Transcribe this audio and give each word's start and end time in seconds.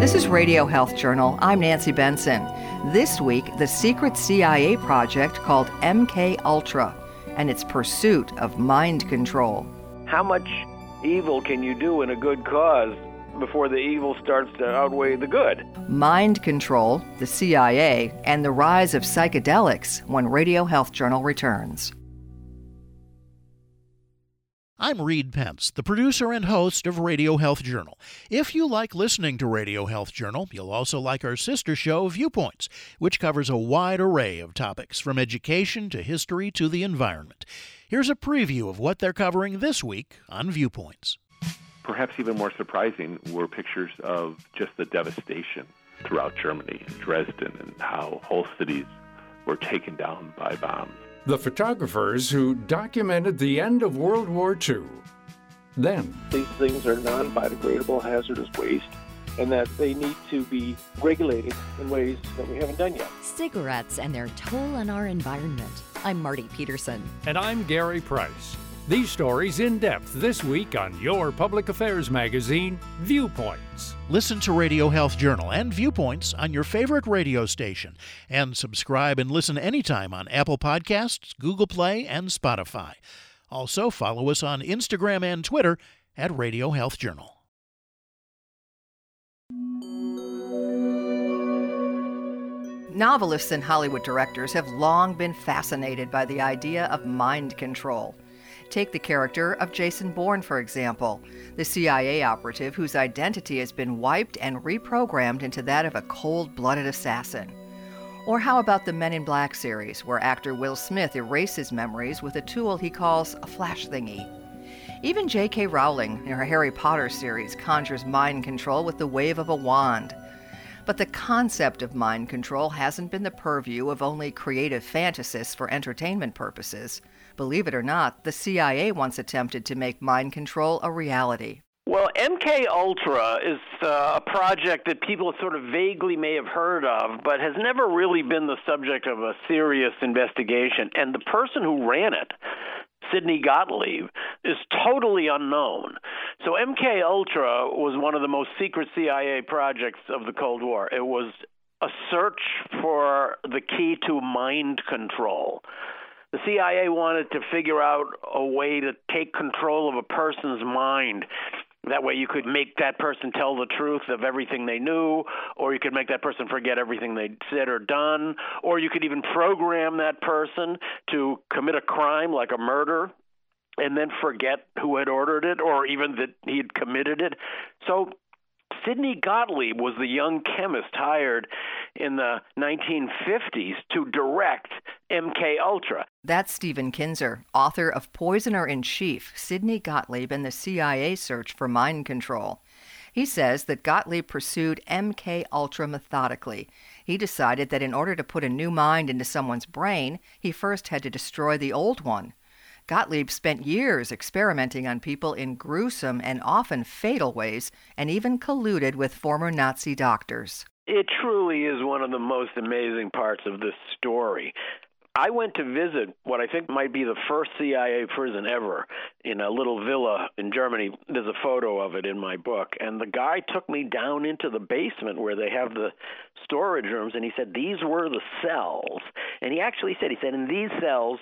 This 0.00 0.14
is 0.14 0.28
Radio 0.28 0.64
Health 0.64 0.96
Journal. 0.96 1.38
I'm 1.42 1.60
Nancy 1.60 1.92
Benson. 1.92 2.42
This 2.90 3.20
week, 3.20 3.44
the 3.58 3.66
secret 3.66 4.16
CIA 4.16 4.78
project 4.78 5.34
called 5.34 5.66
MK 5.82 6.40
Ultra 6.42 6.96
and 7.36 7.50
its 7.50 7.64
pursuit 7.64 8.32
of 8.38 8.58
mind 8.58 9.06
control. 9.10 9.66
How 10.06 10.22
much 10.22 10.48
evil 11.04 11.42
can 11.42 11.62
you 11.62 11.74
do 11.74 12.00
in 12.00 12.08
a 12.08 12.16
good 12.16 12.46
cause 12.46 12.96
before 13.38 13.68
the 13.68 13.76
evil 13.76 14.16
starts 14.22 14.50
to 14.56 14.64
outweigh 14.64 15.16
the 15.16 15.26
good? 15.26 15.66
Mind 15.86 16.42
control, 16.42 17.02
the 17.18 17.26
CIA, 17.26 18.10
and 18.24 18.42
the 18.42 18.52
rise 18.52 18.94
of 18.94 19.02
psychedelics 19.02 20.00
when 20.08 20.26
Radio 20.26 20.64
Health 20.64 20.92
Journal 20.92 21.22
returns. 21.22 21.92
I'm 24.82 25.02
Reed 25.02 25.30
Pence, 25.30 25.70
the 25.70 25.82
producer 25.82 26.32
and 26.32 26.46
host 26.46 26.86
of 26.86 26.98
Radio 26.98 27.36
Health 27.36 27.62
Journal. 27.62 27.98
If 28.30 28.54
you 28.54 28.66
like 28.66 28.94
listening 28.94 29.36
to 29.36 29.46
Radio 29.46 29.84
Health 29.84 30.10
Journal, 30.10 30.48
you'll 30.52 30.70
also 30.70 30.98
like 30.98 31.22
our 31.22 31.36
sister 31.36 31.76
show, 31.76 32.08
Viewpoints, 32.08 32.70
which 32.98 33.20
covers 33.20 33.50
a 33.50 33.58
wide 33.58 34.00
array 34.00 34.38
of 34.38 34.54
topics 34.54 34.98
from 34.98 35.18
education 35.18 35.90
to 35.90 36.02
history 36.02 36.50
to 36.52 36.66
the 36.66 36.82
environment. 36.82 37.44
Here's 37.88 38.08
a 38.08 38.14
preview 38.14 38.70
of 38.70 38.78
what 38.78 39.00
they're 39.00 39.12
covering 39.12 39.58
this 39.58 39.84
week 39.84 40.16
on 40.30 40.50
Viewpoints. 40.50 41.18
Perhaps 41.82 42.14
even 42.18 42.38
more 42.38 42.52
surprising 42.56 43.18
were 43.32 43.46
pictures 43.46 43.90
of 44.02 44.38
just 44.54 44.70
the 44.78 44.86
devastation 44.86 45.66
throughout 46.04 46.34
Germany, 46.36 46.86
Dresden, 47.00 47.54
and 47.60 47.74
how 47.80 48.22
whole 48.24 48.46
cities 48.56 48.86
were 49.44 49.56
taken 49.56 49.96
down 49.96 50.32
by 50.38 50.56
bombs 50.56 50.94
the 51.26 51.38
photographers 51.38 52.30
who 52.30 52.54
documented 52.54 53.38
the 53.38 53.60
end 53.60 53.82
of 53.82 53.96
World 53.96 54.28
War 54.28 54.56
II. 54.68 54.82
Then, 55.76 56.16
these 56.30 56.46
things 56.58 56.86
are 56.86 56.96
non 56.96 57.32
biodegradable 57.32 58.02
hazardous 58.02 58.48
waste 58.58 58.84
and 59.38 59.50
that 59.52 59.68
they 59.78 59.94
need 59.94 60.16
to 60.28 60.44
be 60.46 60.76
regulated 61.00 61.54
in 61.80 61.88
ways 61.88 62.18
that 62.36 62.48
we 62.48 62.56
haven't 62.56 62.78
done 62.78 62.94
yet. 62.94 63.08
Cigarettes 63.22 63.98
and 63.98 64.14
their 64.14 64.28
toll 64.30 64.74
on 64.74 64.90
our 64.90 65.06
environment. 65.06 65.70
I'm 66.04 66.20
Marty 66.20 66.48
Peterson. 66.54 67.02
And 67.26 67.38
I'm 67.38 67.64
Gary 67.64 68.00
Price. 68.00 68.56
These 68.90 69.10
stories 69.12 69.60
in 69.60 69.78
depth 69.78 70.14
this 70.14 70.42
week 70.42 70.76
on 70.76 71.00
your 71.00 71.30
public 71.30 71.68
affairs 71.68 72.10
magazine, 72.10 72.76
Viewpoints. 73.02 73.94
Listen 74.08 74.40
to 74.40 74.50
Radio 74.52 74.88
Health 74.88 75.16
Journal 75.16 75.52
and 75.52 75.72
Viewpoints 75.72 76.34
on 76.34 76.52
your 76.52 76.64
favorite 76.64 77.06
radio 77.06 77.46
station, 77.46 77.96
and 78.28 78.56
subscribe 78.56 79.20
and 79.20 79.30
listen 79.30 79.56
anytime 79.56 80.12
on 80.12 80.26
Apple 80.26 80.58
Podcasts, 80.58 81.38
Google 81.38 81.68
Play, 81.68 82.04
and 82.04 82.30
Spotify. 82.30 82.94
Also, 83.48 83.90
follow 83.90 84.28
us 84.28 84.42
on 84.42 84.60
Instagram 84.60 85.22
and 85.22 85.44
Twitter 85.44 85.78
at 86.16 86.36
Radio 86.36 86.70
Health 86.70 86.98
Journal. 86.98 87.44
Novelists 92.92 93.52
and 93.52 93.62
Hollywood 93.62 94.02
directors 94.02 94.52
have 94.52 94.66
long 94.66 95.14
been 95.14 95.32
fascinated 95.32 96.10
by 96.10 96.24
the 96.24 96.40
idea 96.40 96.86
of 96.86 97.06
mind 97.06 97.56
control. 97.56 98.16
Take 98.70 98.92
the 98.92 99.00
character 99.00 99.54
of 99.54 99.72
Jason 99.72 100.12
Bourne, 100.12 100.42
for 100.42 100.60
example, 100.60 101.20
the 101.56 101.64
CIA 101.64 102.22
operative 102.22 102.76
whose 102.76 102.94
identity 102.94 103.58
has 103.58 103.72
been 103.72 103.98
wiped 103.98 104.38
and 104.40 104.62
reprogrammed 104.62 105.42
into 105.42 105.60
that 105.62 105.84
of 105.84 105.96
a 105.96 106.02
cold 106.02 106.54
blooded 106.54 106.86
assassin. 106.86 107.52
Or 108.26 108.38
how 108.38 108.60
about 108.60 108.84
the 108.84 108.92
Men 108.92 109.12
in 109.12 109.24
Black 109.24 109.56
series, 109.56 110.04
where 110.04 110.22
actor 110.22 110.54
Will 110.54 110.76
Smith 110.76 111.16
erases 111.16 111.72
memories 111.72 112.22
with 112.22 112.36
a 112.36 112.42
tool 112.42 112.76
he 112.76 112.90
calls 112.90 113.34
a 113.42 113.46
flash 113.48 113.88
thingy? 113.88 114.24
Even 115.02 115.26
J.K. 115.26 115.66
Rowling, 115.66 116.24
in 116.24 116.32
her 116.32 116.44
Harry 116.44 116.70
Potter 116.70 117.08
series, 117.08 117.56
conjures 117.56 118.04
mind 118.04 118.44
control 118.44 118.84
with 118.84 118.98
the 118.98 119.06
wave 119.06 119.40
of 119.40 119.48
a 119.48 119.54
wand. 119.54 120.14
But 120.86 120.96
the 120.96 121.06
concept 121.06 121.82
of 121.82 121.94
mind 121.94 122.28
control 122.28 122.70
hasn't 122.70 123.10
been 123.10 123.22
the 123.22 123.30
purview 123.30 123.90
of 123.90 124.02
only 124.02 124.30
creative 124.30 124.82
fantasists 124.82 125.54
for 125.54 125.72
entertainment 125.72 126.34
purposes. 126.34 127.00
Believe 127.36 127.66
it 127.68 127.74
or 127.74 127.82
not, 127.82 128.24
the 128.24 128.32
CIA 128.32 128.92
once 128.92 129.18
attempted 129.18 129.64
to 129.66 129.74
make 129.74 130.02
mind 130.02 130.32
control 130.32 130.80
a 130.82 130.90
reality. 130.90 131.60
Well, 131.86 132.08
MK 132.14 132.68
Ultra 132.68 133.38
is 133.44 133.58
uh, 133.82 134.12
a 134.14 134.20
project 134.20 134.86
that 134.86 135.00
people 135.00 135.32
sort 135.40 135.56
of 135.56 135.62
vaguely 135.72 136.16
may 136.16 136.34
have 136.34 136.46
heard 136.46 136.84
of, 136.84 137.20
but 137.24 137.40
has 137.40 137.54
never 137.58 137.88
really 137.88 138.22
been 138.22 138.46
the 138.46 138.58
subject 138.64 139.06
of 139.06 139.18
a 139.18 139.32
serious 139.48 139.92
investigation. 140.00 140.90
And 140.94 141.12
the 141.12 141.18
person 141.18 141.62
who 141.62 141.88
ran 141.90 142.12
it, 142.14 142.30
Sidney 143.12 143.40
Gottlieb, 143.44 144.06
is 144.44 144.56
totally 144.84 145.28
unknown. 145.28 145.96
So 146.44 146.52
MK 146.52 147.02
Ultra 147.04 147.68
was 147.68 148.00
one 148.00 148.14
of 148.14 148.22
the 148.22 148.28
most 148.28 148.50
secret 148.58 148.88
CIA 148.94 149.42
projects 149.46 150.00
of 150.08 150.26
the 150.26 150.32
Cold 150.32 150.62
War. 150.62 150.88
It 150.92 151.04
was 151.04 151.32
a 151.82 151.88
search 152.10 152.40
for 152.82 153.36
the 153.42 153.60
key 153.60 153.96
to 154.06 154.20
mind 154.20 154.82
control 154.88 155.62
the 156.32 156.38
CIA 156.46 156.88
wanted 156.88 157.30
to 157.32 157.40
figure 157.50 157.82
out 157.82 158.06
a 158.32 158.44
way 158.44 158.80
to 158.80 158.92
take 159.12 159.32
control 159.34 159.88
of 159.88 159.96
a 159.96 160.02
person's 160.02 160.62
mind. 160.62 161.24
That 161.88 162.02
way, 162.02 162.14
you 162.14 162.26
could 162.28 162.44
make 162.44 162.76
that 162.76 162.98
person 162.98 163.32
tell 163.32 163.56
the 163.56 163.66
truth 163.66 164.02
of 164.08 164.22
everything 164.22 164.66
they 164.66 164.78
knew, 164.78 165.24
or 165.56 165.72
you 165.72 165.80
could 165.80 165.94
make 165.94 166.08
that 166.08 166.22
person 166.22 166.46
forget 166.48 166.78
everything 166.78 167.14
they 167.14 167.30
said 167.50 167.68
or 167.68 167.78
done, 167.78 168.36
or 168.62 168.78
you 168.78 168.90
could 168.90 169.04
even 169.04 169.22
program 169.22 169.96
that 169.96 170.20
person 170.20 170.76
to 171.10 171.40
commit 171.52 171.74
a 171.74 171.80
crime 171.80 172.32
like 172.32 172.50
a 172.54 172.58
murder 172.58 173.10
and 173.78 173.96
then 173.96 174.08
forget 174.20 174.66
who 174.80 174.98
had 174.98 175.08
ordered 175.08 175.44
it 175.44 175.60
or 175.60 175.86
even 175.86 176.16
that 176.16 176.34
he 176.44 176.58
had 176.58 176.74
committed 176.74 177.20
it. 177.22 177.34
So 177.86 178.10
Sidney 178.86 179.18
Gottlieb 179.20 179.80
was 179.80 179.94
the 179.98 180.06
young 180.06 180.42
chemist 180.42 180.92
hired 180.92 181.46
in 181.96 182.16
the 182.16 182.38
1950s 182.58 183.74
to 183.94 184.04
direct 184.10 184.72
MK 185.10 185.56
Ultra. 185.64 186.06
That's 186.22 186.52
Stephen 186.52 186.92
Kinzer, 186.92 187.44
author 187.52 187.88
of 187.88 188.12
Poisoner 188.12 188.64
in 188.66 188.82
Chief: 188.82 189.32
Sidney 189.34 189.80
Gottlieb 189.80 190.30
and 190.30 190.44
the 190.44 190.52
CIA 190.52 191.16
Search 191.16 191.52
for 191.52 191.66
Mind 191.66 192.06
Control. 192.06 192.62
He 193.12 193.26
says 193.26 193.64
that 193.64 193.82
Gottlieb 193.82 194.28
pursued 194.28 194.80
MK 194.86 195.44
Ultra 195.52 195.88
methodically. 195.88 196.68
He 197.04 197.16
decided 197.16 197.70
that 197.70 197.82
in 197.82 197.92
order 197.92 198.14
to 198.14 198.22
put 198.22 198.44
a 198.44 198.48
new 198.48 198.70
mind 198.70 199.10
into 199.10 199.24
someone's 199.24 199.66
brain, 199.66 200.20
he 200.38 200.52
first 200.52 200.88
had 200.88 201.02
to 201.02 201.10
destroy 201.10 201.58
the 201.58 201.72
old 201.72 202.02
one. 202.02 202.32
Gottlieb 202.86 203.30
spent 203.30 203.66
years 203.66 204.12
experimenting 204.12 204.86
on 204.86 205.00
people 205.00 205.32
in 205.32 205.56
gruesome 205.56 206.20
and 206.22 206.40
often 206.44 206.84
fatal 206.84 207.32
ways, 207.32 207.72
and 207.96 208.10
even 208.10 208.38
colluded 208.38 208.94
with 208.94 209.14
former 209.14 209.50
Nazi 209.50 209.94
doctors. 209.94 210.64
It 210.86 211.06
truly 211.20 211.64
is 211.64 211.84
one 211.84 212.02
of 212.02 212.10
the 212.10 212.18
most 212.18 212.50
amazing 212.56 213.10
parts 213.10 213.42
of 213.46 213.60
this 213.60 213.74
story. 213.96 214.52
I 215.14 215.30
went 215.30 215.54
to 215.54 215.64
visit 215.64 216.14
what 216.22 216.40
I 216.40 216.46
think 216.46 216.68
might 216.68 216.92
be 216.92 217.02
the 217.02 217.16
first 217.28 217.50
CIA 217.58 218.06
prison 218.14 218.46
ever 218.46 218.86
in 219.24 219.40
a 219.40 219.50
little 219.50 219.84
villa 219.84 220.28
in 220.38 220.52
Germany. 220.52 220.90
There's 221.08 221.26
a 221.26 221.42
photo 221.42 221.80
of 221.80 221.96
it 221.96 222.06
in 222.06 222.18
my 222.18 222.36
book. 222.36 222.68
And 222.78 223.00
the 223.00 223.06
guy 223.06 223.40
took 223.52 223.68
me 223.68 223.88
down 223.90 224.24
into 224.24 224.50
the 224.50 224.60
basement 224.60 225.20
where 225.20 225.34
they 225.34 225.50
have 225.50 225.74
the 225.74 225.88
storage 226.44 226.84
rooms, 226.84 227.14
and 227.16 227.24
he 227.24 227.32
said, 227.36 227.52
These 227.52 227.78
were 227.84 228.08
the 228.08 228.20
cells. 228.42 229.00
And 229.42 229.52
he 229.52 229.60
actually 229.60 229.96
said, 230.00 230.10
He 230.10 230.16
said, 230.22 230.32
In 230.32 230.46
these 230.46 230.70
cells, 230.80 231.18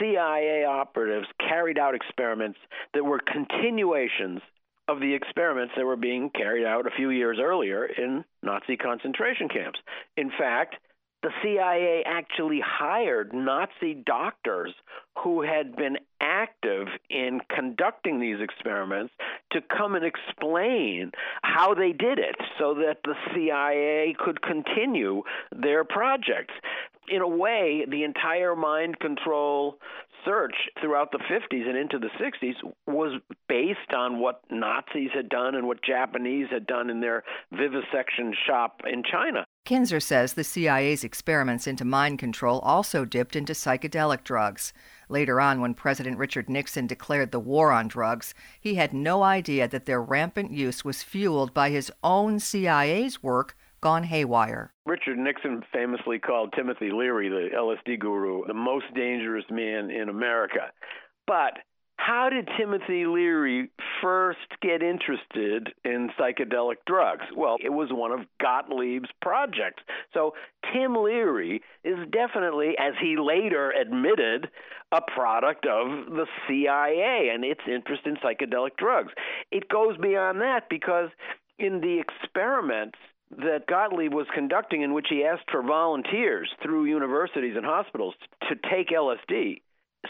CIA 0.00 0.64
operatives 0.64 1.26
carried 1.38 1.78
out 1.78 1.94
experiments 1.94 2.58
that 2.94 3.04
were 3.04 3.20
continuations 3.20 4.40
of 4.88 5.00
the 5.00 5.14
experiments 5.14 5.74
that 5.76 5.84
were 5.84 5.96
being 5.96 6.30
carried 6.30 6.66
out 6.66 6.86
a 6.86 6.96
few 6.96 7.10
years 7.10 7.38
earlier 7.40 7.84
in 7.84 8.24
Nazi 8.42 8.76
concentration 8.76 9.48
camps. 9.48 9.78
In 10.16 10.30
fact, 10.30 10.76
the 11.22 11.30
CIA 11.42 12.02
actually 12.04 12.60
hired 12.64 13.32
Nazi 13.32 13.94
doctors 13.94 14.72
who 15.22 15.42
had 15.42 15.76
been 15.76 15.98
active 16.20 16.88
in 17.10 17.40
conducting 17.54 18.18
these 18.18 18.40
experiments 18.40 19.12
to 19.52 19.60
come 19.60 19.94
and 19.94 20.04
explain 20.04 21.12
how 21.42 21.74
they 21.74 21.92
did 21.92 22.18
it 22.18 22.36
so 22.58 22.74
that 22.74 22.98
the 23.04 23.14
CIA 23.34 24.14
could 24.18 24.40
continue 24.42 25.22
their 25.52 25.84
projects 25.84 26.54
in 27.08 27.20
a 27.20 27.28
way, 27.28 27.84
the 27.88 28.04
entire 28.04 28.54
mind 28.54 28.98
control 29.00 29.78
search 30.24 30.54
throughout 30.80 31.10
the 31.10 31.18
50s 31.18 31.68
and 31.68 31.76
into 31.76 31.98
the 31.98 32.10
60s 32.20 32.54
was 32.86 33.20
based 33.48 33.92
on 33.94 34.20
what 34.20 34.40
Nazis 34.50 35.10
had 35.12 35.28
done 35.28 35.54
and 35.54 35.66
what 35.66 35.82
Japanese 35.82 36.46
had 36.50 36.66
done 36.66 36.90
in 36.90 37.00
their 37.00 37.24
vivisection 37.50 38.34
shop 38.46 38.82
in 38.90 39.02
China. 39.02 39.44
Kinzer 39.64 40.00
says 40.00 40.32
the 40.32 40.42
CIA's 40.42 41.04
experiments 41.04 41.68
into 41.68 41.84
mind 41.84 42.18
control 42.18 42.58
also 42.60 43.04
dipped 43.04 43.36
into 43.36 43.52
psychedelic 43.52 44.24
drugs. 44.24 44.72
Later 45.08 45.40
on, 45.40 45.60
when 45.60 45.74
President 45.74 46.18
Richard 46.18 46.50
Nixon 46.50 46.88
declared 46.88 47.30
the 47.30 47.38
war 47.38 47.70
on 47.70 47.86
drugs, 47.86 48.34
he 48.60 48.74
had 48.74 48.92
no 48.92 49.22
idea 49.22 49.68
that 49.68 49.86
their 49.86 50.02
rampant 50.02 50.50
use 50.50 50.84
was 50.84 51.04
fueled 51.04 51.54
by 51.54 51.70
his 51.70 51.92
own 52.02 52.40
CIA's 52.40 53.22
work 53.22 53.56
gone 53.80 54.04
haywire. 54.04 54.72
Richard 54.84 55.18
Nixon 55.18 55.62
famously 55.72 56.18
called 56.18 56.52
Timothy 56.56 56.90
Leary, 56.90 57.28
the 57.28 57.54
LSD 57.56 58.00
guru, 58.00 58.44
the 58.46 58.54
most 58.54 58.86
dangerous 58.94 59.44
man 59.48 59.90
in 59.90 60.08
America. 60.08 60.72
But 61.26 61.58
how 62.04 62.28
did 62.30 62.48
Timothy 62.58 63.06
Leary 63.06 63.70
first 64.02 64.40
get 64.60 64.82
interested 64.82 65.72
in 65.84 66.10
psychedelic 66.18 66.76
drugs? 66.84 67.22
Well, 67.36 67.58
it 67.62 67.72
was 67.72 67.90
one 67.92 68.10
of 68.10 68.26
Gottlieb's 68.40 69.08
projects. 69.20 69.84
So 70.12 70.34
Tim 70.72 70.96
Leary 70.96 71.62
is 71.84 71.98
definitely, 72.10 72.74
as 72.76 72.94
he 73.00 73.16
later 73.16 73.70
admitted, 73.70 74.48
a 74.90 75.00
product 75.00 75.64
of 75.66 76.06
the 76.06 76.26
CIA 76.48 77.30
and 77.32 77.44
its 77.44 77.60
interest 77.72 78.02
in 78.04 78.16
psychedelic 78.16 78.76
drugs. 78.76 79.12
It 79.52 79.68
goes 79.68 79.96
beyond 79.96 80.40
that 80.40 80.68
because 80.68 81.08
in 81.60 81.80
the 81.80 82.00
experiments 82.00 82.98
that 83.30 83.68
Gottlieb 83.68 84.12
was 84.12 84.26
conducting, 84.34 84.82
in 84.82 84.92
which 84.92 85.06
he 85.08 85.24
asked 85.24 85.50
for 85.52 85.62
volunteers 85.62 86.50
through 86.62 86.86
universities 86.86 87.54
and 87.56 87.64
hospitals 87.64 88.14
to 88.48 88.56
take 88.68 88.88
LSD, 88.88 89.60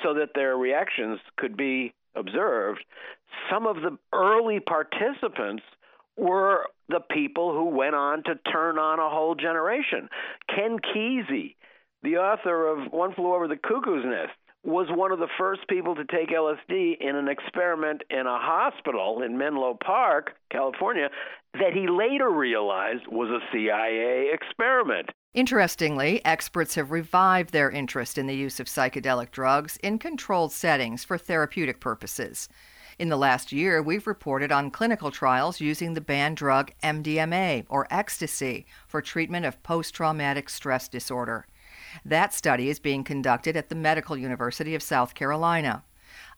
so 0.03 0.15
that 0.15 0.31
their 0.35 0.57
reactions 0.57 1.19
could 1.37 1.57
be 1.57 1.95
observed, 2.15 2.85
some 3.51 3.67
of 3.67 3.77
the 3.77 3.99
early 4.13 4.61
participants 4.61 5.63
were 6.17 6.67
the 6.89 7.01
people 7.01 7.53
who 7.53 7.67
went 7.67 7.95
on 7.95 8.23
to 8.25 8.35
turn 8.51 8.79
on 8.79 8.99
a 8.99 9.09
whole 9.09 9.35
generation. 9.35 10.09
Ken 10.49 10.79
Kesey, 10.79 11.57
the 12.03 12.17
author 12.17 12.69
of 12.69 12.93
One 12.93 13.15
Flew 13.15 13.35
Over 13.35 13.49
the 13.49 13.57
Cuckoo's 13.57 14.05
Nest, 14.05 14.33
was 14.65 14.87
one 14.91 15.11
of 15.11 15.19
the 15.19 15.29
first 15.39 15.67
people 15.69 15.97
to 15.97 16.05
take 16.05 16.31
LSD 16.31 17.01
in 17.01 17.17
an 17.17 17.29
experiment 17.29 18.03
in 18.11 18.27
a 18.27 18.39
hospital 18.39 19.23
in 19.23 19.37
Menlo 19.37 19.77
Park, 19.85 20.37
California, 20.51 21.09
that 21.55 21.73
he 21.73 21.89
later 21.89 22.31
realized 22.31 23.07
was 23.09 23.29
a 23.29 23.41
CIA 23.53 24.31
experiment. 24.33 25.11
Interestingly, 25.35 26.23
experts 26.27 26.75
have 26.75 26.91
revived 26.91 27.53
their 27.53 27.71
interest 27.71 28.19
in 28.19 28.27
the 28.27 28.37
use 28.37 28.61
of 28.61 28.67
psychedelic 28.67 29.31
drugs 29.31 29.79
in 29.79 29.99
controlled 29.99 30.53
settings 30.53 31.05
for 31.05 31.17
therapeutic 31.17 31.81
purposes. 31.81 32.51
In 32.99 33.09
the 33.09 33.17
last 33.17 33.51
year, 33.51 33.81
we've 33.81 34.07
reported 34.07 34.53
on 34.53 34.71
clinical 34.71 35.11
trials 35.11 35.59
using 35.59 35.95
the 35.95 36.03
banned 36.03 36.37
drug 36.37 36.71
MDMA, 36.83 37.65
or 37.71 37.87
ecstasy, 37.91 38.67
for 38.87 39.01
treatment 39.01 39.47
of 39.47 39.63
post 39.63 39.95
traumatic 39.95 40.51
stress 40.51 40.87
disorder. 40.87 41.47
That 42.05 42.35
study 42.35 42.69
is 42.69 42.79
being 42.79 43.03
conducted 43.03 43.57
at 43.57 43.71
the 43.71 43.75
Medical 43.75 44.19
University 44.19 44.75
of 44.75 44.83
South 44.83 45.15
Carolina. 45.15 45.83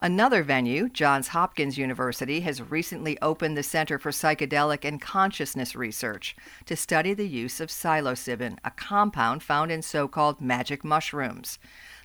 Another 0.04 0.42
venue, 0.42 0.90
Johns 0.90 1.28
Hopkins 1.28 1.78
University, 1.78 2.40
has 2.40 2.60
recently 2.60 3.18
opened 3.22 3.56
the 3.56 3.62
Center 3.62 3.98
for 3.98 4.10
Psychedelic 4.10 4.84
and 4.84 5.00
Consciousness 5.00 5.74
Research 5.74 6.36
to 6.66 6.76
study 6.76 7.14
the 7.14 7.26
use 7.26 7.58
of 7.58 7.70
psilocybin, 7.70 8.58
a 8.66 8.70
compound 8.70 9.42
found 9.42 9.72
in 9.72 9.80
so 9.80 10.06
called 10.06 10.42
magic 10.42 10.84
mushrooms. 10.84 11.58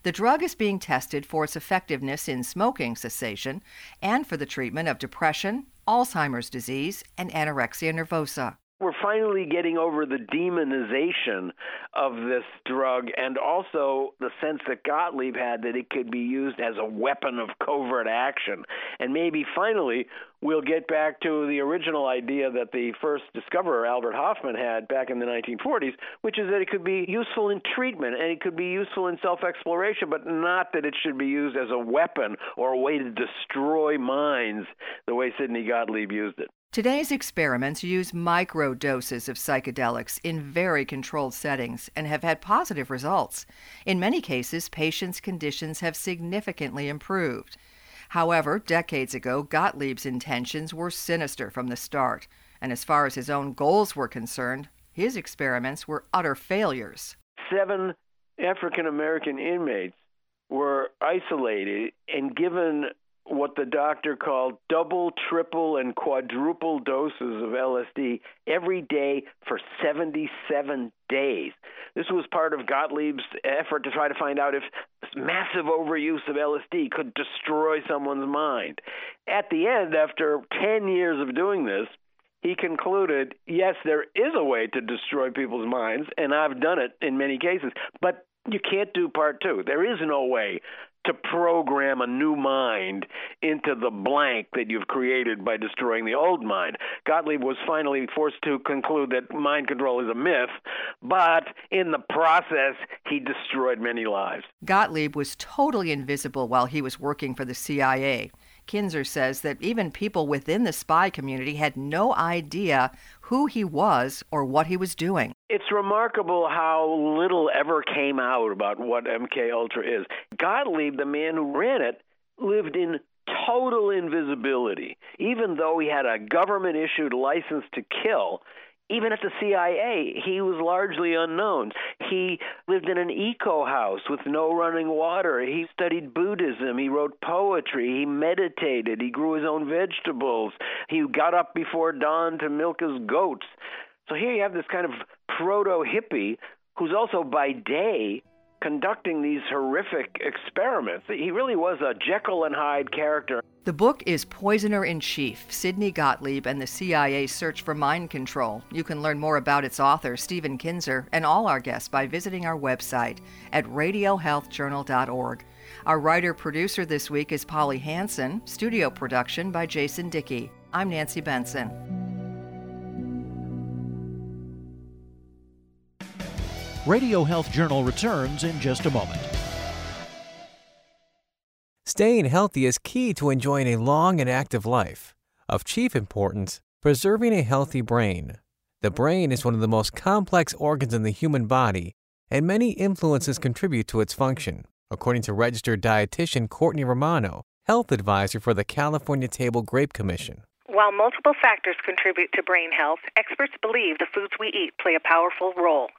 The 0.03 0.13
drug 0.13 0.41
is 0.41 0.55
being 0.55 0.79
tested 0.79 1.25
for 1.25 1.43
its 1.43 1.57
effectiveness 1.57 2.29
in 2.29 2.41
smoking 2.45 2.95
cessation 2.95 3.61
and 4.01 4.25
for 4.25 4.37
the 4.37 4.45
treatment 4.45 4.87
of 4.87 4.97
depression, 4.97 5.65
Alzheimer's 5.85 6.49
disease, 6.49 7.03
and 7.17 7.29
anorexia 7.33 7.93
nervosa 7.93 8.55
we're 8.79 8.93
finally 9.01 9.45
getting 9.45 9.77
over 9.77 10.05
the 10.05 10.17
demonization 10.33 11.51
of 11.93 12.15
this 12.15 12.43
drug 12.65 13.07
and 13.17 13.37
also 13.37 14.13
the 14.19 14.29
sense 14.41 14.59
that 14.67 14.83
Gottlieb 14.83 15.35
had 15.35 15.63
that 15.63 15.75
it 15.75 15.89
could 15.89 16.09
be 16.09 16.19
used 16.19 16.59
as 16.59 16.75
a 16.79 16.85
weapon 16.85 17.39
of 17.39 17.49
covert 17.63 18.07
action. 18.07 18.63
And 18.99 19.13
maybe 19.13 19.45
finally 19.53 20.07
we'll 20.41 20.61
get 20.61 20.87
back 20.87 21.19
to 21.21 21.47
the 21.47 21.59
original 21.59 22.07
idea 22.07 22.49
that 22.51 22.71
the 22.71 22.93
first 23.01 23.25
discoverer, 23.33 23.85
Albert 23.85 24.13
Hofmann, 24.15 24.55
had 24.55 24.87
back 24.87 25.09
in 25.09 25.19
the 25.19 25.25
1940s, 25.25 25.93
which 26.21 26.39
is 26.39 26.49
that 26.49 26.61
it 26.61 26.69
could 26.69 26.83
be 26.83 27.05
useful 27.07 27.49
in 27.49 27.61
treatment 27.75 28.15
and 28.15 28.31
it 28.31 28.39
could 28.39 28.55
be 28.55 28.67
useful 28.67 29.07
in 29.07 29.17
self 29.21 29.43
exploration, 29.43 30.09
but 30.09 30.25
not 30.25 30.71
that 30.73 30.85
it 30.85 30.95
should 31.03 31.17
be 31.17 31.27
used 31.27 31.57
as 31.57 31.69
a 31.71 31.77
weapon 31.77 32.35
or 32.55 32.71
a 32.71 32.77
way 32.77 32.97
to 32.97 33.11
destroy 33.11 33.97
minds 33.97 34.67
the 35.05 35.15
way 35.15 35.33
Sidney 35.37 35.65
Gottlieb 35.67 36.11
used 36.11 36.39
it. 36.39 36.49
Today's 36.71 37.11
experiments 37.11 37.83
use 37.83 38.13
micro 38.13 38.75
doses 38.75 39.27
of 39.27 39.37
psychedelics 39.37 40.19
in 40.23 40.39
very 40.39 40.85
controlled 40.85 41.33
settings 41.33 41.89
and 41.95 42.05
have 42.05 42.21
had 42.21 42.41
positive 42.41 42.91
results. 42.91 43.47
In 43.87 43.99
many 43.99 44.21
cases, 44.21 44.69
patients' 44.69 45.19
conditions 45.19 45.79
have 45.79 45.95
significantly 45.95 46.87
improved. 46.87 47.57
However, 48.09 48.59
decades 48.59 49.15
ago, 49.15 49.41
Gottlieb's 49.41 50.05
intentions 50.05 50.71
were 50.71 50.91
sinister 50.91 51.49
from 51.49 51.69
the 51.69 51.75
start, 51.75 52.27
and 52.61 52.71
as 52.71 52.83
far 52.83 53.07
as 53.07 53.15
his 53.15 53.31
own 53.31 53.53
goals 53.53 53.95
were 53.95 54.07
concerned, 54.07 54.69
his 54.91 55.17
experiments 55.17 55.87
were 55.87 56.05
utter 56.13 56.35
failures. 56.35 57.17
Seven 57.51 57.95
African 58.37 58.85
American 58.85 59.39
inmates 59.39 59.95
were 60.49 60.91
isolated 61.01 61.93
and 62.07 62.35
given 62.35 62.91
what 63.29 63.55
the 63.55 63.65
doctor 63.65 64.15
called 64.15 64.55
double, 64.69 65.11
triple, 65.29 65.77
and 65.77 65.95
quadruple 65.95 66.79
doses 66.79 67.13
of 67.21 67.49
LSD 67.51 68.21
every 68.47 68.81
day 68.81 69.23
for 69.47 69.59
77 69.83 70.91
days. 71.09 71.51
This 71.95 72.07
was 72.11 72.25
part 72.31 72.53
of 72.53 72.65
Gottlieb's 72.65 73.23
effort 73.43 73.83
to 73.83 73.91
try 73.91 74.07
to 74.07 74.19
find 74.19 74.39
out 74.39 74.55
if 74.55 74.63
massive 75.15 75.65
overuse 75.65 76.27
of 76.27 76.35
LSD 76.35 76.91
could 76.91 77.13
destroy 77.13 77.77
someone's 77.87 78.27
mind. 78.27 78.79
At 79.27 79.49
the 79.49 79.67
end, 79.67 79.95
after 79.95 80.41
10 80.61 80.87
years 80.87 81.19
of 81.21 81.35
doing 81.35 81.65
this, 81.65 81.87
he 82.41 82.55
concluded, 82.55 83.35
yes, 83.45 83.75
there 83.83 84.03
is 84.03 84.33
a 84.35 84.43
way 84.43 84.67
to 84.67 84.81
destroy 84.81 85.29
people's 85.29 85.67
minds, 85.67 86.07
and 86.17 86.33
I've 86.33 86.61
done 86.61 86.79
it 86.79 86.91
in 87.01 87.17
many 87.17 87.37
cases, 87.37 87.71
but 88.01 88.25
you 88.49 88.59
can't 88.59 88.93
do 88.93 89.09
part 89.09 89.41
two. 89.41 89.63
There 89.65 89.91
is 89.91 89.99
no 90.01 90.25
way 90.25 90.61
to 91.09 91.13
program 91.13 92.01
a 92.01 92.07
new 92.07 92.35
mind 92.35 93.07
into 93.41 93.73
the 93.73 93.89
blank 93.89 94.47
that 94.53 94.69
you've 94.69 94.87
created 94.87 95.43
by 95.43 95.57
destroying 95.57 96.05
the 96.05 96.13
old 96.13 96.43
mind. 96.43 96.77
Gottlieb 97.07 97.43
was 97.43 97.57
finally 97.65 98.05
forced 98.13 98.39
to 98.43 98.59
conclude 98.59 99.09
that 99.09 99.33
mind 99.33 99.67
control 99.67 100.03
is 100.03 100.09
a 100.09 100.13
myth, 100.13 100.51
but 101.01 101.45
in 101.71 101.91
the 101.91 102.03
process, 102.09 102.75
he 103.09 103.19
destroyed 103.19 103.79
many 103.79 104.05
lives. 104.05 104.43
Gottlieb 104.63 105.15
was 105.15 105.35
totally 105.39 105.91
invisible 105.91 106.47
while 106.47 106.67
he 106.67 106.81
was 106.81 106.99
working 106.99 107.33
for 107.33 107.43
the 107.43 107.55
CIA. 107.55 108.29
Kinzer 108.67 109.03
says 109.03 109.41
that 109.41 109.59
even 109.59 109.89
people 109.89 110.27
within 110.27 110.63
the 110.63 110.71
spy 110.71 111.09
community 111.09 111.55
had 111.55 111.75
no 111.75 112.13
idea 112.13 112.91
who 113.21 113.47
he 113.47 113.63
was 113.63 114.23
or 114.29 114.45
what 114.45 114.67
he 114.67 114.77
was 114.77 114.93
doing. 114.93 115.33
It's 115.49 115.71
remarkable 115.71 116.47
how 116.47 117.17
little 117.19 117.49
ever 117.53 117.81
came 117.81 118.19
out 118.19 118.51
about 118.51 118.79
what 118.79 119.05
MK 119.05 119.51
Ultra 119.51 119.81
is. 119.81 120.05
Gottlieb, 120.37 120.95
the 120.95 121.05
man 121.05 121.35
who 121.35 121.57
ran 121.57 121.81
it, 121.81 122.01
lived 122.37 122.75
in 122.75 122.99
total 123.47 123.89
invisibility. 123.89 124.97
Even 125.17 125.55
though 125.55 125.79
he 125.79 125.87
had 125.87 126.05
a 126.05 126.19
government 126.19 126.75
issued 126.77 127.13
license 127.13 127.63
to 127.73 127.81
kill, 128.03 128.43
even 128.91 129.11
at 129.11 129.19
the 129.21 129.31
CIA, 129.39 130.21
he 130.23 130.41
was 130.41 130.59
largely 130.63 131.13
unknown. 131.15 131.71
He 132.09 132.39
lived 132.67 132.87
in 132.87 132.97
an 132.97 133.09
eco 133.09 133.65
house 133.65 134.01
with 134.09 134.19
no 134.25 134.55
running 134.55 134.87
water. 134.87 135.41
He 135.41 135.65
studied 135.73 136.13
Buddhism. 136.13 136.77
He 136.77 136.89
wrote 136.89 137.21
poetry. 137.21 137.99
He 137.99 138.05
meditated. 138.05 139.01
He 139.01 139.11
grew 139.11 139.33
his 139.33 139.45
own 139.45 139.69
vegetables. 139.69 140.53
He 140.89 141.05
got 141.07 141.33
up 141.33 141.53
before 141.53 141.91
dawn 141.91 142.39
to 142.39 142.49
milk 142.49 142.81
his 142.81 142.99
goats. 143.07 143.45
So 144.09 144.15
here 144.15 144.33
you 144.33 144.41
have 144.41 144.53
this 144.53 144.65
kind 144.71 144.85
of 144.85 144.91
proto 145.37 145.85
hippie 145.85 146.37
who's 146.77 146.91
also 146.97 147.23
by 147.23 147.51
day 147.51 148.23
conducting 148.61 149.21
these 149.21 149.41
horrific 149.49 150.17
experiments. 150.19 151.05
He 151.07 151.31
really 151.31 151.55
was 151.55 151.79
a 151.81 151.93
Jekyll 151.93 152.43
and 152.43 152.55
Hyde 152.55 152.91
character. 152.91 153.41
The 153.65 153.73
book 153.73 154.03
is 154.05 154.25
Poisoner 154.25 154.83
in 154.83 154.99
Chief 154.99 155.45
Sidney 155.49 155.91
Gottlieb 155.91 156.47
and 156.47 156.59
the 156.59 156.67
CIA 156.67 157.27
Search 157.27 157.61
for 157.61 157.75
Mind 157.75 158.09
Control. 158.09 158.63
You 158.71 158.83
can 158.83 159.01
learn 159.01 159.19
more 159.19 159.37
about 159.37 159.63
its 159.63 159.79
author, 159.79 160.17
Stephen 160.17 160.57
Kinzer, 160.57 161.07
and 161.11 161.25
all 161.25 161.47
our 161.47 161.59
guests 161.59 161.87
by 161.87 162.07
visiting 162.07 162.45
our 162.45 162.57
website 162.57 163.19
at 163.53 163.65
radiohealthjournal.org. 163.65 165.45
Our 165.85 165.99
writer 165.99 166.33
producer 166.33 166.85
this 166.85 167.11
week 167.11 167.31
is 167.31 167.45
Polly 167.45 167.77
Hanson, 167.77 168.41
studio 168.45 168.89
production 168.89 169.51
by 169.51 169.67
Jason 169.67 170.09
Dickey. 170.09 170.51
I'm 170.73 170.89
Nancy 170.89 171.21
Benson. 171.21 172.08
Radio 176.89 177.23
Health 177.23 177.51
Journal 177.51 177.83
returns 177.83 178.43
in 178.43 178.59
just 178.59 178.87
a 178.87 178.89
moment. 178.89 179.21
Staying 181.85 182.25
healthy 182.25 182.65
is 182.65 182.79
key 182.79 183.13
to 183.13 183.29
enjoying 183.29 183.67
a 183.67 183.77
long 183.77 184.19
and 184.19 184.27
active 184.27 184.65
life. 184.65 185.13
Of 185.47 185.63
chief 185.63 185.95
importance, 185.95 186.61
preserving 186.81 187.31
a 187.33 187.43
healthy 187.43 187.81
brain. 187.81 188.39
The 188.81 188.89
brain 188.89 189.31
is 189.31 189.45
one 189.45 189.53
of 189.53 189.59
the 189.59 189.67
most 189.67 189.93
complex 189.93 190.55
organs 190.55 190.95
in 190.95 191.03
the 191.03 191.11
human 191.11 191.45
body, 191.45 191.93
and 192.31 192.47
many 192.47 192.71
influences 192.71 193.37
contribute 193.37 193.87
to 193.89 194.01
its 194.01 194.15
function, 194.15 194.65
according 194.89 195.21
to 195.23 195.33
registered 195.33 195.83
dietitian 195.83 196.49
Courtney 196.49 196.83
Romano, 196.83 197.43
health 197.67 197.91
advisor 197.91 198.39
for 198.39 198.55
the 198.55 198.63
California 198.63 199.27
Table 199.27 199.61
Grape 199.61 199.93
Commission. 199.93 200.41
While 200.65 200.91
multiple 200.91 201.33
factors 201.39 201.75
contribute 201.85 202.31
to 202.33 202.41
brain 202.41 202.71
health, 202.71 202.99
experts 203.15 203.53
believe 203.61 203.99
the 203.99 204.07
foods 204.11 204.33
we 204.39 204.47
eat 204.47 204.71
play 204.81 204.95
a 204.95 204.99
powerful 204.99 205.53
role. 205.55 205.89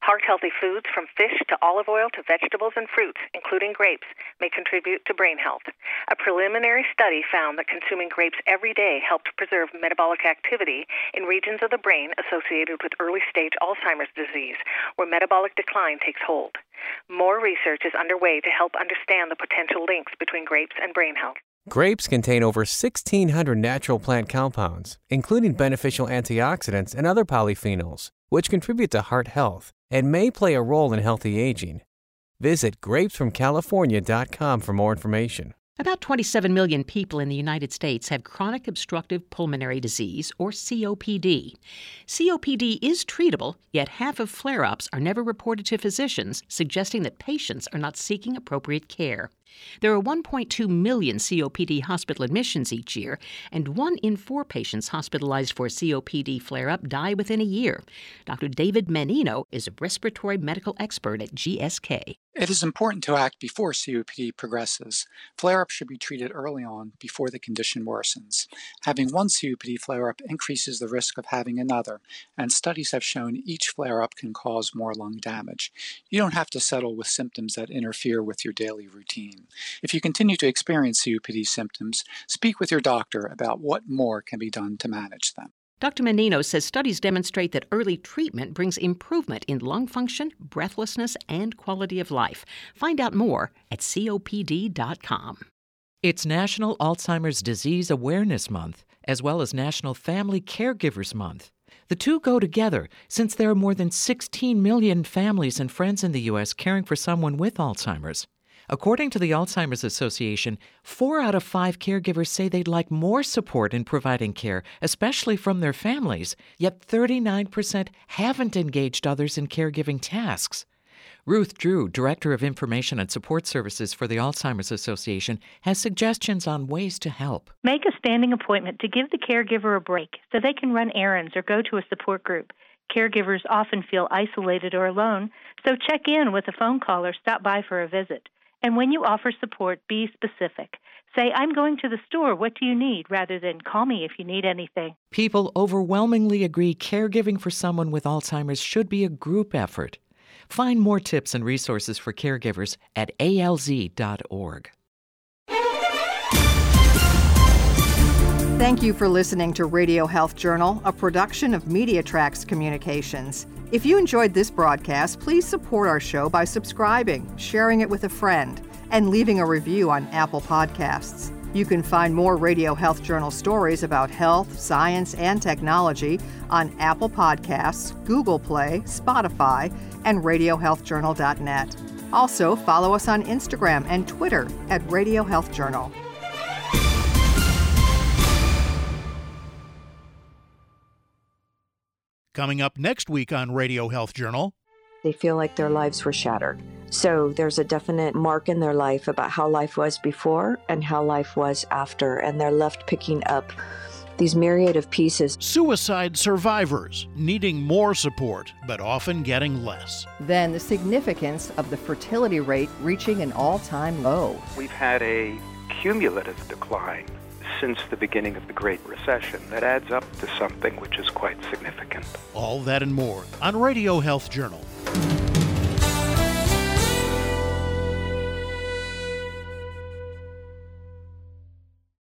Heart 0.00 0.22
healthy 0.26 0.50
foods 0.50 0.86
from 0.94 1.06
fish 1.16 1.36
to 1.48 1.58
olive 1.60 1.88
oil 1.88 2.08
to 2.14 2.22
vegetables 2.22 2.72
and 2.76 2.88
fruits, 2.88 3.20
including 3.34 3.72
grapes, 3.72 4.06
may 4.40 4.48
contribute 4.48 5.04
to 5.06 5.14
brain 5.14 5.38
health. 5.38 5.62
A 6.10 6.16
preliminary 6.16 6.86
study 6.92 7.22
found 7.30 7.58
that 7.58 7.68
consuming 7.68 8.08
grapes 8.08 8.38
every 8.46 8.72
day 8.72 9.00
helped 9.06 9.36
preserve 9.36 9.68
metabolic 9.78 10.24
activity 10.24 10.86
in 11.12 11.24
regions 11.24 11.60
of 11.62 11.70
the 11.70 11.78
brain 11.78 12.12
associated 12.16 12.80
with 12.82 12.92
early 12.98 13.20
stage 13.28 13.52
Alzheimer's 13.62 14.12
disease, 14.16 14.56
where 14.96 15.08
metabolic 15.08 15.54
decline 15.56 15.98
takes 15.98 16.20
hold. 16.26 16.56
More 17.08 17.40
research 17.40 17.82
is 17.84 17.92
underway 17.94 18.40
to 18.40 18.50
help 18.50 18.72
understand 18.76 19.30
the 19.30 19.36
potential 19.36 19.84
links 19.84 20.12
between 20.18 20.44
grapes 20.44 20.76
and 20.80 20.94
brain 20.94 21.14
health. 21.14 21.36
Grapes 21.70 22.08
contain 22.08 22.42
over 22.42 22.62
1,600 22.62 23.56
natural 23.56 24.00
plant 24.00 24.28
compounds, 24.28 24.98
including 25.08 25.52
beneficial 25.52 26.08
antioxidants 26.08 26.96
and 26.96 27.06
other 27.06 27.24
polyphenols, 27.24 28.08
which 28.28 28.50
contribute 28.50 28.90
to 28.90 29.02
heart 29.02 29.28
health 29.28 29.70
and 29.88 30.10
may 30.10 30.32
play 30.32 30.54
a 30.54 30.62
role 30.62 30.92
in 30.92 30.98
healthy 30.98 31.38
aging. 31.38 31.80
Visit 32.40 32.80
grapesfromcalifornia.com 32.80 34.60
for 34.60 34.72
more 34.72 34.92
information. 34.92 35.54
About 35.78 36.00
27 36.00 36.52
million 36.52 36.82
people 36.82 37.20
in 37.20 37.28
the 37.28 37.36
United 37.36 37.72
States 37.72 38.08
have 38.08 38.24
chronic 38.24 38.66
obstructive 38.66 39.30
pulmonary 39.30 39.78
disease, 39.78 40.32
or 40.38 40.50
COPD. 40.50 41.54
COPD 42.06 42.78
is 42.82 43.04
treatable, 43.04 43.54
yet 43.72 43.88
half 43.88 44.18
of 44.18 44.28
flare 44.28 44.64
ups 44.64 44.88
are 44.92 45.00
never 45.00 45.22
reported 45.22 45.64
to 45.66 45.78
physicians, 45.78 46.42
suggesting 46.48 47.02
that 47.04 47.20
patients 47.20 47.68
are 47.72 47.78
not 47.78 47.96
seeking 47.96 48.36
appropriate 48.36 48.88
care. 48.88 49.30
There 49.80 49.94
are 49.94 50.00
1.2 50.00 50.68
million 50.68 51.16
COPD 51.16 51.82
hospital 51.82 52.24
admissions 52.24 52.72
each 52.72 52.96
year, 52.96 53.18
and 53.50 53.76
one 53.76 53.96
in 53.98 54.16
four 54.16 54.44
patients 54.44 54.88
hospitalized 54.88 55.54
for 55.54 55.68
COPD 55.68 56.42
flare 56.42 56.68
up 56.68 56.88
die 56.88 57.14
within 57.14 57.40
a 57.40 57.44
year. 57.44 57.82
Dr. 58.26 58.48
David 58.48 58.88
Mannino 58.88 59.44
is 59.50 59.66
a 59.66 59.72
respiratory 59.80 60.38
medical 60.38 60.76
expert 60.78 61.22
at 61.22 61.34
GSK. 61.34 62.16
It 62.34 62.48
is 62.48 62.62
important 62.62 63.02
to 63.04 63.16
act 63.16 63.40
before 63.40 63.72
COPD 63.72 64.36
progresses. 64.36 65.06
Flare 65.36 65.62
up 65.62 65.70
should 65.70 65.88
be 65.88 65.98
treated 65.98 66.30
early 66.32 66.62
on 66.62 66.92
before 67.00 67.28
the 67.28 67.40
condition 67.40 67.84
worsens. 67.84 68.46
Having 68.82 69.10
one 69.10 69.28
COPD 69.28 69.80
flare 69.80 70.08
up 70.08 70.20
increases 70.24 70.78
the 70.78 70.88
risk 70.88 71.18
of 71.18 71.26
having 71.26 71.58
another, 71.58 72.00
and 72.38 72.52
studies 72.52 72.92
have 72.92 73.02
shown 73.02 73.42
each 73.44 73.68
flare 73.68 74.00
up 74.00 74.14
can 74.14 74.32
cause 74.32 74.74
more 74.74 74.94
lung 74.94 75.16
damage. 75.16 75.72
You 76.08 76.20
don't 76.20 76.34
have 76.34 76.50
to 76.50 76.60
settle 76.60 76.94
with 76.94 77.08
symptoms 77.08 77.54
that 77.54 77.68
interfere 77.68 78.22
with 78.22 78.44
your 78.44 78.54
daily 78.54 78.86
routine. 78.86 79.39
If 79.82 79.94
you 79.94 80.00
continue 80.00 80.36
to 80.36 80.46
experience 80.46 81.04
COPD 81.04 81.46
symptoms, 81.46 82.04
speak 82.26 82.60
with 82.60 82.70
your 82.70 82.80
doctor 82.80 83.26
about 83.26 83.60
what 83.60 83.88
more 83.88 84.22
can 84.22 84.38
be 84.38 84.50
done 84.50 84.76
to 84.78 84.88
manage 84.88 85.34
them. 85.34 85.52
Dr. 85.80 86.02
Mannino 86.02 86.44
says 86.44 86.66
studies 86.66 87.00
demonstrate 87.00 87.52
that 87.52 87.64
early 87.72 87.96
treatment 87.96 88.52
brings 88.52 88.76
improvement 88.76 89.46
in 89.48 89.60
lung 89.60 89.86
function, 89.86 90.30
breathlessness, 90.38 91.16
and 91.26 91.56
quality 91.56 91.98
of 92.00 92.10
life. 92.10 92.44
Find 92.74 93.00
out 93.00 93.14
more 93.14 93.50
at 93.70 93.80
COPD.com. 93.80 95.38
It's 96.02 96.26
National 96.26 96.76
Alzheimer's 96.78 97.40
Disease 97.42 97.90
Awareness 97.90 98.50
Month, 98.50 98.84
as 99.04 99.22
well 99.22 99.40
as 99.40 99.54
National 99.54 99.94
Family 99.94 100.40
Caregivers 100.40 101.14
Month. 101.14 101.50
The 101.88 101.96
two 101.96 102.20
go 102.20 102.38
together 102.38 102.88
since 103.08 103.34
there 103.34 103.50
are 103.50 103.54
more 103.54 103.74
than 103.74 103.90
16 103.90 104.62
million 104.62 105.02
families 105.02 105.58
and 105.58 105.72
friends 105.72 106.04
in 106.04 106.12
the 106.12 106.22
U.S. 106.22 106.52
caring 106.52 106.84
for 106.84 106.96
someone 106.96 107.36
with 107.36 107.54
Alzheimer's. 107.54 108.26
According 108.72 109.10
to 109.10 109.18
the 109.18 109.32
Alzheimer's 109.32 109.82
Association, 109.82 110.56
four 110.84 111.20
out 111.20 111.34
of 111.34 111.42
five 111.42 111.80
caregivers 111.80 112.28
say 112.28 112.48
they'd 112.48 112.68
like 112.68 112.88
more 112.88 113.24
support 113.24 113.74
in 113.74 113.82
providing 113.82 114.32
care, 114.32 114.62
especially 114.80 115.36
from 115.36 115.58
their 115.58 115.72
families, 115.72 116.36
yet 116.56 116.78
39% 116.78 117.88
haven't 118.06 118.56
engaged 118.56 119.08
others 119.08 119.36
in 119.36 119.48
caregiving 119.48 119.98
tasks. 120.00 120.66
Ruth 121.26 121.58
Drew, 121.58 121.88
Director 121.88 122.32
of 122.32 122.44
Information 122.44 123.00
and 123.00 123.10
Support 123.10 123.48
Services 123.48 123.92
for 123.92 124.06
the 124.06 124.18
Alzheimer's 124.18 124.70
Association, 124.70 125.40
has 125.62 125.76
suggestions 125.76 126.46
on 126.46 126.68
ways 126.68 127.00
to 127.00 127.10
help. 127.10 127.50
Make 127.64 127.84
a 127.86 127.98
standing 127.98 128.32
appointment 128.32 128.78
to 128.78 128.88
give 128.88 129.10
the 129.10 129.18
caregiver 129.18 129.76
a 129.76 129.80
break 129.80 130.10
so 130.30 130.38
they 130.38 130.52
can 130.52 130.72
run 130.72 130.92
errands 130.94 131.34
or 131.34 131.42
go 131.42 131.60
to 131.60 131.78
a 131.78 131.84
support 131.88 132.22
group. 132.22 132.52
Caregivers 132.96 133.40
often 133.48 133.82
feel 133.90 134.06
isolated 134.12 134.74
or 134.74 134.86
alone, 134.86 135.32
so 135.66 135.74
check 135.74 136.02
in 136.06 136.30
with 136.30 136.46
a 136.46 136.52
phone 136.56 136.78
call 136.78 137.04
or 137.04 137.12
stop 137.20 137.42
by 137.42 137.64
for 137.68 137.82
a 137.82 137.88
visit. 137.88 138.28
And 138.62 138.76
when 138.76 138.92
you 138.92 139.04
offer 139.04 139.32
support, 139.40 139.80
be 139.88 140.08
specific. 140.12 140.74
Say, 141.16 141.32
I'm 141.34 141.52
going 141.52 141.76
to 141.78 141.88
the 141.88 141.98
store. 142.06 142.34
What 142.34 142.54
do 142.58 142.66
you 142.66 142.74
need? 142.74 143.06
rather 143.10 143.40
than 143.40 143.60
call 143.60 143.84
me 143.84 144.04
if 144.04 144.12
you 144.18 144.24
need 144.24 144.44
anything. 144.44 144.94
People 145.10 145.52
overwhelmingly 145.56 146.44
agree 146.44 146.74
caregiving 146.74 147.40
for 147.40 147.50
someone 147.50 147.90
with 147.90 148.04
Alzheimer's 148.04 148.60
should 148.60 148.88
be 148.88 149.04
a 149.04 149.08
group 149.08 149.54
effort. 149.54 149.98
Find 150.48 150.80
more 150.80 151.00
tips 151.00 151.34
and 151.34 151.44
resources 151.44 151.98
for 151.98 152.12
caregivers 152.12 152.76
at 152.96 153.16
alz.org. 153.18 154.70
Thank 158.58 158.82
you 158.82 158.92
for 158.92 159.08
listening 159.08 159.54
to 159.54 159.64
Radio 159.64 160.06
Health 160.06 160.36
Journal, 160.36 160.82
a 160.84 160.92
production 160.92 161.54
of 161.54 161.64
MediaTracks 161.64 162.46
Communications. 162.46 163.46
If 163.72 163.86
you 163.86 163.98
enjoyed 163.98 164.34
this 164.34 164.50
broadcast, 164.50 165.20
please 165.20 165.46
support 165.46 165.88
our 165.88 166.00
show 166.00 166.28
by 166.28 166.44
subscribing, 166.44 167.32
sharing 167.36 167.82
it 167.82 167.88
with 167.88 168.02
a 168.02 168.08
friend, 168.08 168.60
and 168.90 169.10
leaving 169.10 169.38
a 169.38 169.46
review 169.46 169.92
on 169.92 170.08
Apple 170.08 170.40
Podcasts. 170.40 171.32
You 171.54 171.64
can 171.64 171.80
find 171.80 172.12
more 172.12 172.36
Radio 172.36 172.74
Health 172.74 173.00
Journal 173.00 173.30
stories 173.30 173.84
about 173.84 174.10
health, 174.10 174.58
science, 174.58 175.14
and 175.14 175.40
technology 175.40 176.18
on 176.48 176.74
Apple 176.80 177.08
Podcasts, 177.08 177.92
Google 178.04 178.40
Play, 178.40 178.82
Spotify, 178.86 179.72
and 180.04 180.18
RadioHealthJournal.net. 180.24 181.76
Also, 182.12 182.56
follow 182.56 182.92
us 182.92 183.06
on 183.06 183.22
Instagram 183.22 183.86
and 183.86 184.08
Twitter 184.08 184.48
at 184.68 184.82
Radio 184.90 185.22
Health 185.22 185.52
Journal. 185.52 185.92
Coming 192.32 192.60
up 192.60 192.78
next 192.78 193.10
week 193.10 193.32
on 193.32 193.50
Radio 193.50 193.88
Health 193.88 194.14
Journal. 194.14 194.54
They 195.02 195.10
feel 195.10 195.34
like 195.34 195.56
their 195.56 195.68
lives 195.68 196.04
were 196.04 196.12
shattered. 196.12 196.62
So 196.88 197.30
there's 197.30 197.58
a 197.58 197.64
definite 197.64 198.14
mark 198.14 198.48
in 198.48 198.60
their 198.60 198.72
life 198.72 199.08
about 199.08 199.30
how 199.32 199.48
life 199.48 199.76
was 199.76 199.98
before 199.98 200.56
and 200.68 200.84
how 200.84 201.02
life 201.02 201.36
was 201.36 201.66
after, 201.72 202.18
and 202.18 202.40
they're 202.40 202.52
left 202.52 202.86
picking 202.86 203.20
up 203.26 203.52
these 204.16 204.36
myriad 204.36 204.76
of 204.76 204.88
pieces. 204.90 205.38
Suicide 205.40 206.16
survivors 206.16 207.08
needing 207.16 207.60
more 207.60 207.96
support, 207.96 208.52
but 208.64 208.80
often 208.80 209.24
getting 209.24 209.64
less. 209.64 210.06
Then 210.20 210.52
the 210.52 210.60
significance 210.60 211.50
of 211.56 211.68
the 211.68 211.76
fertility 211.76 212.38
rate 212.38 212.70
reaching 212.80 213.22
an 213.22 213.32
all 213.32 213.58
time 213.58 214.04
low. 214.04 214.40
We've 214.56 214.70
had 214.70 215.02
a 215.02 215.36
cumulative 215.80 216.46
decline 216.46 217.06
since 217.60 217.78
the 217.90 217.96
beginning 217.96 218.36
of 218.36 218.46
the 218.46 218.52
Great 218.52 218.80
Recession 218.86 219.40
that 219.50 219.62
adds 219.62 219.90
up 219.90 220.04
to 220.18 220.26
something 220.38 220.74
which 220.76 220.98
is 220.98 221.08
quite 221.10 221.36
significant. 221.50 222.06
All 222.34 222.60
that 222.62 222.82
and 222.82 222.92
more 222.92 223.24
on 223.42 223.54
Radio 223.56 224.00
Health 224.00 224.30
Journal. 224.30 224.64